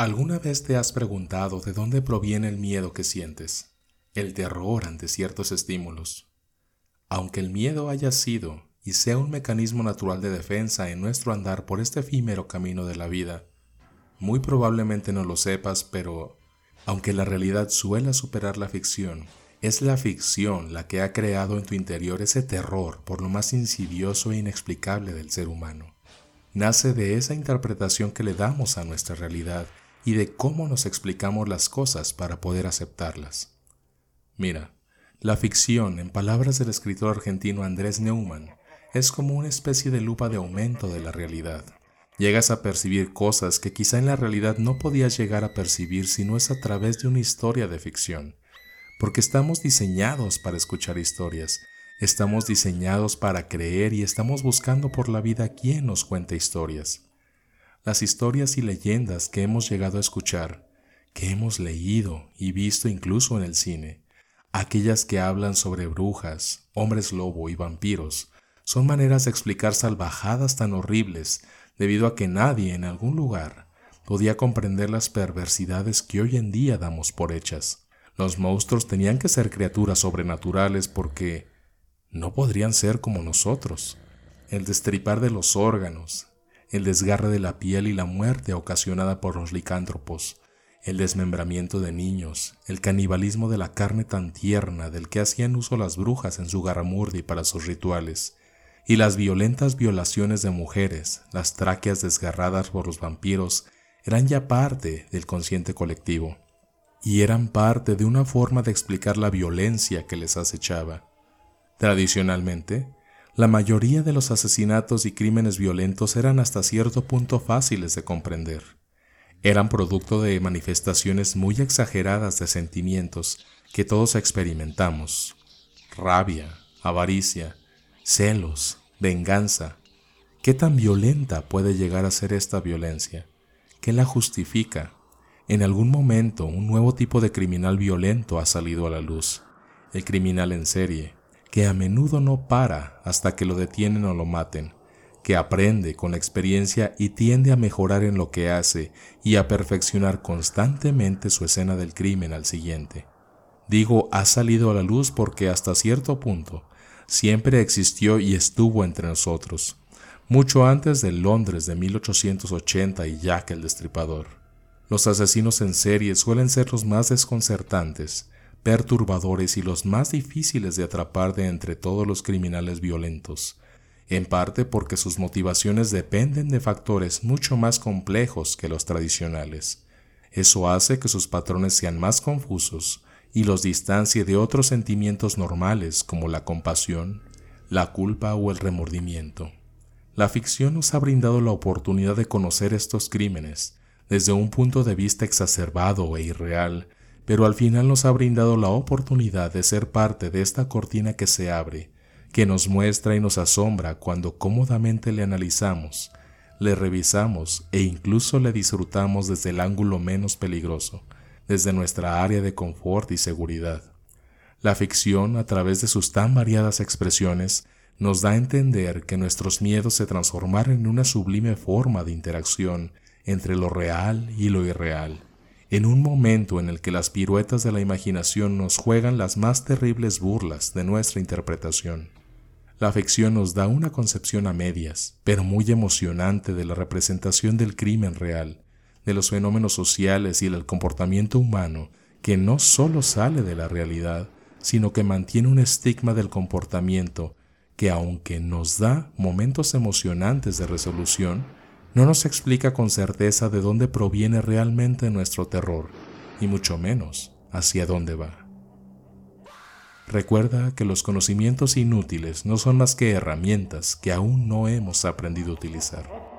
¿Alguna 0.00 0.38
vez 0.38 0.62
te 0.62 0.76
has 0.76 0.92
preguntado 0.92 1.60
de 1.60 1.74
dónde 1.74 2.00
proviene 2.00 2.48
el 2.48 2.56
miedo 2.56 2.94
que 2.94 3.04
sientes, 3.04 3.74
el 4.14 4.32
terror 4.32 4.86
ante 4.86 5.08
ciertos 5.08 5.52
estímulos? 5.52 6.32
Aunque 7.10 7.40
el 7.40 7.50
miedo 7.50 7.90
haya 7.90 8.10
sido 8.10 8.62
y 8.82 8.94
sea 8.94 9.18
un 9.18 9.28
mecanismo 9.28 9.82
natural 9.82 10.22
de 10.22 10.30
defensa 10.30 10.88
en 10.88 11.02
nuestro 11.02 11.34
andar 11.34 11.66
por 11.66 11.80
este 11.80 12.00
efímero 12.00 12.48
camino 12.48 12.86
de 12.86 12.96
la 12.96 13.08
vida, 13.08 13.44
muy 14.18 14.40
probablemente 14.40 15.12
no 15.12 15.22
lo 15.22 15.36
sepas, 15.36 15.84
pero 15.84 16.38
aunque 16.86 17.12
la 17.12 17.26
realidad 17.26 17.68
suela 17.68 18.14
superar 18.14 18.56
la 18.56 18.70
ficción, 18.70 19.26
es 19.60 19.82
la 19.82 19.98
ficción 19.98 20.72
la 20.72 20.86
que 20.86 21.02
ha 21.02 21.12
creado 21.12 21.58
en 21.58 21.66
tu 21.66 21.74
interior 21.74 22.22
ese 22.22 22.42
terror 22.42 23.02
por 23.04 23.20
lo 23.20 23.28
más 23.28 23.52
insidioso 23.52 24.32
e 24.32 24.38
inexplicable 24.38 25.12
del 25.12 25.30
ser 25.30 25.48
humano. 25.48 25.94
Nace 26.54 26.94
de 26.94 27.18
esa 27.18 27.34
interpretación 27.34 28.12
que 28.12 28.22
le 28.22 28.32
damos 28.32 28.78
a 28.78 28.84
nuestra 28.84 29.14
realidad 29.14 29.66
y 30.04 30.14
de 30.14 30.34
cómo 30.34 30.68
nos 30.68 30.86
explicamos 30.86 31.48
las 31.48 31.68
cosas 31.68 32.12
para 32.12 32.40
poder 32.40 32.66
aceptarlas. 32.66 33.58
Mira, 34.36 34.74
la 35.20 35.36
ficción, 35.36 35.98
en 35.98 36.10
palabras 36.10 36.58
del 36.58 36.70
escritor 36.70 37.16
argentino 37.16 37.62
Andrés 37.62 38.00
Neumann, 38.00 38.50
es 38.94 39.12
como 39.12 39.34
una 39.34 39.48
especie 39.48 39.90
de 39.90 40.00
lupa 40.00 40.28
de 40.28 40.36
aumento 40.36 40.88
de 40.88 41.00
la 41.00 41.12
realidad. 41.12 41.64
Llegas 42.18 42.50
a 42.50 42.62
percibir 42.62 43.12
cosas 43.12 43.58
que 43.58 43.72
quizá 43.72 43.98
en 43.98 44.06
la 44.06 44.16
realidad 44.16 44.58
no 44.58 44.78
podías 44.78 45.16
llegar 45.16 45.44
a 45.44 45.54
percibir 45.54 46.08
si 46.08 46.24
no 46.24 46.36
es 46.36 46.50
a 46.50 46.60
través 46.60 47.00
de 47.00 47.08
una 47.08 47.20
historia 47.20 47.68
de 47.68 47.78
ficción, 47.78 48.36
porque 48.98 49.20
estamos 49.20 49.62
diseñados 49.62 50.38
para 50.38 50.56
escuchar 50.56 50.98
historias, 50.98 51.60
estamos 52.00 52.46
diseñados 52.46 53.16
para 53.16 53.48
creer 53.48 53.92
y 53.92 54.02
estamos 54.02 54.42
buscando 54.42 54.90
por 54.90 55.08
la 55.08 55.20
vida 55.20 55.50
quien 55.50 55.86
nos 55.86 56.04
cuente 56.04 56.36
historias 56.36 57.09
las 57.84 58.02
historias 58.02 58.58
y 58.58 58.62
leyendas 58.62 59.28
que 59.28 59.42
hemos 59.42 59.70
llegado 59.70 59.96
a 59.96 60.00
escuchar, 60.00 60.68
que 61.12 61.30
hemos 61.30 61.58
leído 61.58 62.28
y 62.36 62.52
visto 62.52 62.88
incluso 62.88 63.38
en 63.38 63.44
el 63.44 63.54
cine, 63.54 64.02
aquellas 64.52 65.04
que 65.04 65.20
hablan 65.20 65.56
sobre 65.56 65.86
brujas, 65.86 66.68
hombres 66.74 67.12
lobo 67.12 67.48
y 67.48 67.54
vampiros, 67.54 68.30
son 68.64 68.86
maneras 68.86 69.24
de 69.24 69.30
explicar 69.30 69.74
salvajadas 69.74 70.56
tan 70.56 70.74
horribles 70.74 71.42
debido 71.78 72.06
a 72.06 72.14
que 72.14 72.28
nadie 72.28 72.74
en 72.74 72.84
algún 72.84 73.16
lugar 73.16 73.68
podía 74.04 74.36
comprender 74.36 74.90
las 74.90 75.08
perversidades 75.08 76.02
que 76.02 76.20
hoy 76.20 76.36
en 76.36 76.52
día 76.52 76.78
damos 76.78 77.12
por 77.12 77.32
hechas. 77.32 77.86
Los 78.16 78.38
monstruos 78.38 78.86
tenían 78.86 79.18
que 79.18 79.28
ser 79.28 79.50
criaturas 79.50 80.00
sobrenaturales 80.00 80.88
porque 80.88 81.48
no 82.10 82.34
podrían 82.34 82.72
ser 82.72 83.00
como 83.00 83.22
nosotros. 83.22 83.96
El 84.48 84.64
destripar 84.64 85.20
de 85.20 85.30
los 85.30 85.56
órganos, 85.56 86.26
el 86.70 86.84
desgarre 86.84 87.28
de 87.28 87.40
la 87.40 87.58
piel 87.58 87.86
y 87.86 87.92
la 87.92 88.04
muerte 88.04 88.54
ocasionada 88.54 89.20
por 89.20 89.36
los 89.36 89.52
licántropos, 89.52 90.40
el 90.82 90.96
desmembramiento 90.96 91.80
de 91.80 91.92
niños, 91.92 92.54
el 92.66 92.80
canibalismo 92.80 93.50
de 93.50 93.58
la 93.58 93.72
carne 93.72 94.04
tan 94.04 94.32
tierna 94.32 94.88
del 94.88 95.08
que 95.08 95.20
hacían 95.20 95.56
uso 95.56 95.76
las 95.76 95.96
brujas 95.96 96.38
en 96.38 96.48
su 96.48 96.62
garamurdi 96.62 97.22
para 97.22 97.44
sus 97.44 97.66
rituales, 97.66 98.36
y 98.86 98.96
las 98.96 99.16
violentas 99.16 99.76
violaciones 99.76 100.42
de 100.42 100.50
mujeres, 100.50 101.22
las 101.32 101.54
tráqueas 101.54 102.00
desgarradas 102.00 102.70
por 102.70 102.86
los 102.86 102.98
vampiros, 102.98 103.66
eran 104.04 104.26
ya 104.26 104.48
parte 104.48 105.06
del 105.10 105.26
consciente 105.26 105.74
colectivo, 105.74 106.38
y 107.02 107.22
eran 107.22 107.48
parte 107.48 107.96
de 107.96 108.04
una 108.04 108.24
forma 108.24 108.62
de 108.62 108.70
explicar 108.70 109.16
la 109.16 109.30
violencia 109.30 110.06
que 110.06 110.16
les 110.16 110.36
acechaba. 110.36 111.08
Tradicionalmente, 111.78 112.88
la 113.36 113.46
mayoría 113.46 114.02
de 114.02 114.12
los 114.12 114.30
asesinatos 114.30 115.06
y 115.06 115.12
crímenes 115.12 115.58
violentos 115.58 116.16
eran 116.16 116.40
hasta 116.40 116.62
cierto 116.62 117.04
punto 117.04 117.40
fáciles 117.40 117.94
de 117.94 118.04
comprender. 118.04 118.62
Eran 119.42 119.68
producto 119.68 120.20
de 120.20 120.38
manifestaciones 120.40 121.36
muy 121.36 121.54
exageradas 121.60 122.38
de 122.38 122.46
sentimientos 122.46 123.46
que 123.72 123.84
todos 123.84 124.14
experimentamos. 124.16 125.36
Rabia, 125.96 126.54
avaricia, 126.82 127.56
celos, 128.02 128.78
venganza. 128.98 129.78
¿Qué 130.42 130.52
tan 130.52 130.76
violenta 130.76 131.42
puede 131.48 131.74
llegar 131.74 132.04
a 132.04 132.10
ser 132.10 132.32
esta 132.32 132.60
violencia? 132.60 133.26
¿Qué 133.80 133.92
la 133.92 134.04
justifica? 134.04 134.92
En 135.48 135.62
algún 135.62 135.88
momento 135.88 136.44
un 136.44 136.66
nuevo 136.66 136.94
tipo 136.94 137.20
de 137.20 137.32
criminal 137.32 137.78
violento 137.78 138.38
ha 138.38 138.46
salido 138.46 138.86
a 138.86 138.90
la 138.90 139.00
luz, 139.00 139.42
el 139.92 140.04
criminal 140.04 140.52
en 140.52 140.66
serie, 140.66 141.14
que 141.50 141.66
a 141.66 141.74
menudo 141.74 142.20
no 142.20 142.48
para 142.48 143.00
hasta 143.04 143.34
que 143.34 143.44
lo 143.44 143.54
detienen 143.54 144.04
o 144.04 144.14
lo 144.14 144.24
maten, 144.24 144.72
que 145.22 145.36
aprende 145.36 145.94
con 145.94 146.12
la 146.12 146.16
experiencia 146.16 146.94
y 146.98 147.10
tiende 147.10 147.52
a 147.52 147.56
mejorar 147.56 148.04
en 148.04 148.16
lo 148.16 148.30
que 148.30 148.50
hace 148.50 148.92
y 149.22 149.36
a 149.36 149.48
perfeccionar 149.48 150.22
constantemente 150.22 151.30
su 151.30 151.44
escena 151.44 151.76
del 151.76 151.92
crimen 151.92 152.32
al 152.32 152.44
siguiente. 152.44 153.06
Digo 153.68 154.08
ha 154.12 154.24
salido 154.24 154.70
a 154.70 154.74
la 154.74 154.82
luz 154.82 155.10
porque 155.10 155.48
hasta 155.48 155.74
cierto 155.74 156.20
punto 156.20 156.64
siempre 157.06 157.60
existió 157.60 158.18
y 158.18 158.34
estuvo 158.34 158.84
entre 158.84 159.08
nosotros, 159.08 159.76
mucho 160.28 160.66
antes 160.66 161.00
del 161.00 161.22
Londres 161.22 161.66
de 161.66 161.74
1880 161.74 163.06
y 163.08 163.18
Jack 163.18 163.50
el 163.50 163.62
Destripador. 163.62 164.26
Los 164.88 165.06
asesinos 165.06 165.60
en 165.60 165.74
serie 165.74 166.14
suelen 166.14 166.48
ser 166.48 166.72
los 166.72 166.84
más 166.84 167.08
desconcertantes, 167.10 168.28
perturbadores 168.62 169.56
y 169.56 169.62
los 169.62 169.86
más 169.86 170.10
difíciles 170.12 170.76
de 170.76 170.84
atrapar 170.84 171.34
de 171.34 171.46
entre 171.46 171.76
todos 171.76 172.06
los 172.06 172.22
criminales 172.22 172.80
violentos, 172.80 173.58
en 174.08 174.26
parte 174.26 174.64
porque 174.64 174.96
sus 174.96 175.18
motivaciones 175.18 175.90
dependen 175.90 176.48
de 176.48 176.60
factores 176.60 177.24
mucho 177.24 177.56
más 177.56 177.78
complejos 177.78 178.56
que 178.56 178.68
los 178.68 178.84
tradicionales. 178.84 179.84
Eso 180.32 180.68
hace 180.68 180.98
que 180.98 181.08
sus 181.08 181.26
patrones 181.26 181.74
sean 181.74 181.98
más 181.98 182.20
confusos 182.20 183.02
y 183.32 183.44
los 183.44 183.62
distancie 183.62 184.24
de 184.24 184.36
otros 184.36 184.66
sentimientos 184.66 185.38
normales 185.38 186.04
como 186.04 186.28
la 186.28 186.44
compasión, 186.44 187.22
la 187.68 187.92
culpa 187.92 188.34
o 188.34 188.50
el 188.50 188.58
remordimiento. 188.58 189.52
La 190.16 190.28
ficción 190.28 190.74
nos 190.74 190.92
ha 190.92 190.98
brindado 190.98 191.40
la 191.40 191.52
oportunidad 191.52 192.16
de 192.16 192.26
conocer 192.26 192.74
estos 192.74 193.08
crímenes 193.08 193.78
desde 194.08 194.32
un 194.32 194.50
punto 194.50 194.82
de 194.82 194.96
vista 194.96 195.24
exacerbado 195.24 196.16
e 196.16 196.22
irreal 196.22 196.88
pero 197.24 197.46
al 197.46 197.54
final 197.54 197.88
nos 197.88 198.04
ha 198.04 198.10
brindado 198.10 198.56
la 198.56 198.68
oportunidad 198.68 199.52
de 199.52 199.62
ser 199.62 199.90
parte 199.90 200.30
de 200.30 200.42
esta 200.42 200.68
cortina 200.68 201.14
que 201.14 201.26
se 201.26 201.50
abre, 201.50 201.90
que 202.32 202.46
nos 202.46 202.68
muestra 202.68 203.16
y 203.16 203.20
nos 203.20 203.38
asombra 203.38 203.96
cuando 203.96 204.38
cómodamente 204.38 205.12
le 205.12 205.22
analizamos, 205.22 206.10
le 206.58 206.74
revisamos 206.74 207.66
e 207.72 207.82
incluso 207.82 208.38
le 208.38 208.52
disfrutamos 208.52 209.26
desde 209.28 209.50
el 209.50 209.60
ángulo 209.60 209.98
menos 209.98 210.36
peligroso, 210.36 211.02
desde 211.48 211.72
nuestra 211.72 212.22
área 212.22 212.40
de 212.40 212.54
confort 212.54 213.10
y 213.10 213.16
seguridad. 213.16 213.82
La 214.60 214.74
ficción, 214.74 215.36
a 215.36 215.46
través 215.46 215.80
de 215.80 215.88
sus 215.88 216.12
tan 216.12 216.34
variadas 216.34 216.80
expresiones, 216.80 217.66
nos 217.98 218.20
da 218.20 218.30
a 218.30 218.36
entender 218.36 219.04
que 219.04 219.16
nuestros 219.16 219.62
miedos 219.62 219.94
se 219.94 220.06
transformaron 220.06 220.74
en 220.74 220.86
una 220.86 221.04
sublime 221.04 221.56
forma 221.56 222.04
de 222.04 222.12
interacción 222.12 222.92
entre 223.24 223.56
lo 223.56 223.68
real 223.68 224.30
y 224.36 224.48
lo 224.48 224.64
irreal 224.64 225.22
en 225.70 225.86
un 225.86 226.02
momento 226.02 226.58
en 226.58 226.68
el 226.68 226.80
que 226.80 226.90
las 226.90 227.10
piruetas 227.10 227.62
de 227.62 227.70
la 227.70 227.80
imaginación 227.80 228.58
nos 228.58 228.76
juegan 228.76 229.18
las 229.18 229.36
más 229.36 229.64
terribles 229.64 230.18
burlas 230.18 230.74
de 230.74 230.82
nuestra 230.82 231.20
interpretación. 231.20 232.08
La 232.80 232.90
ficción 232.90 233.34
nos 233.34 233.54
da 233.54 233.68
una 233.68 233.92
concepción 233.92 234.48
a 234.48 234.52
medias, 234.52 235.20
pero 235.22 235.44
muy 235.44 235.70
emocionante 235.70 236.54
de 236.54 236.64
la 236.64 236.74
representación 236.74 237.56
del 237.56 237.76
crimen 237.76 238.16
real, 238.16 238.64
de 239.04 239.14
los 239.14 239.30
fenómenos 239.30 239.72
sociales 239.72 240.42
y 240.42 240.48
del 240.48 240.66
comportamiento 240.66 241.38
humano 241.38 241.90
que 242.20 242.36
no 242.36 242.58
solo 242.58 243.00
sale 243.02 243.42
de 243.42 243.54
la 243.54 243.68
realidad, 243.68 244.28
sino 244.58 244.92
que 244.92 245.04
mantiene 245.04 245.48
un 245.48 245.60
estigma 245.60 246.14
del 246.14 246.28
comportamiento 246.28 247.36
que 247.76 247.90
aunque 247.90 248.40
nos 248.40 248.78
da 248.78 249.10
momentos 249.16 249.74
emocionantes 249.74 250.58
de 250.58 250.66
resolución, 250.66 251.44
no 251.94 252.06
nos 252.06 252.24
explica 252.24 252.72
con 252.72 252.90
certeza 252.90 253.48
de 253.48 253.60
dónde 253.60 253.88
proviene 253.88 254.40
realmente 254.40 255.10
nuestro 255.10 255.46
terror, 255.46 255.90
y 256.40 256.46
mucho 256.46 256.78
menos 256.78 257.32
hacia 257.50 257.86
dónde 257.86 258.14
va. 258.14 258.46
Recuerda 260.06 260.74
que 260.74 260.84
los 260.84 261.02
conocimientos 261.02 261.76
inútiles 261.76 262.44
no 262.44 262.56
son 262.58 262.76
más 262.76 262.94
que 262.94 263.12
herramientas 263.12 263.94
que 263.96 264.12
aún 264.12 264.48
no 264.48 264.66
hemos 264.66 265.04
aprendido 265.04 265.50
a 265.50 265.54
utilizar. 265.54 266.29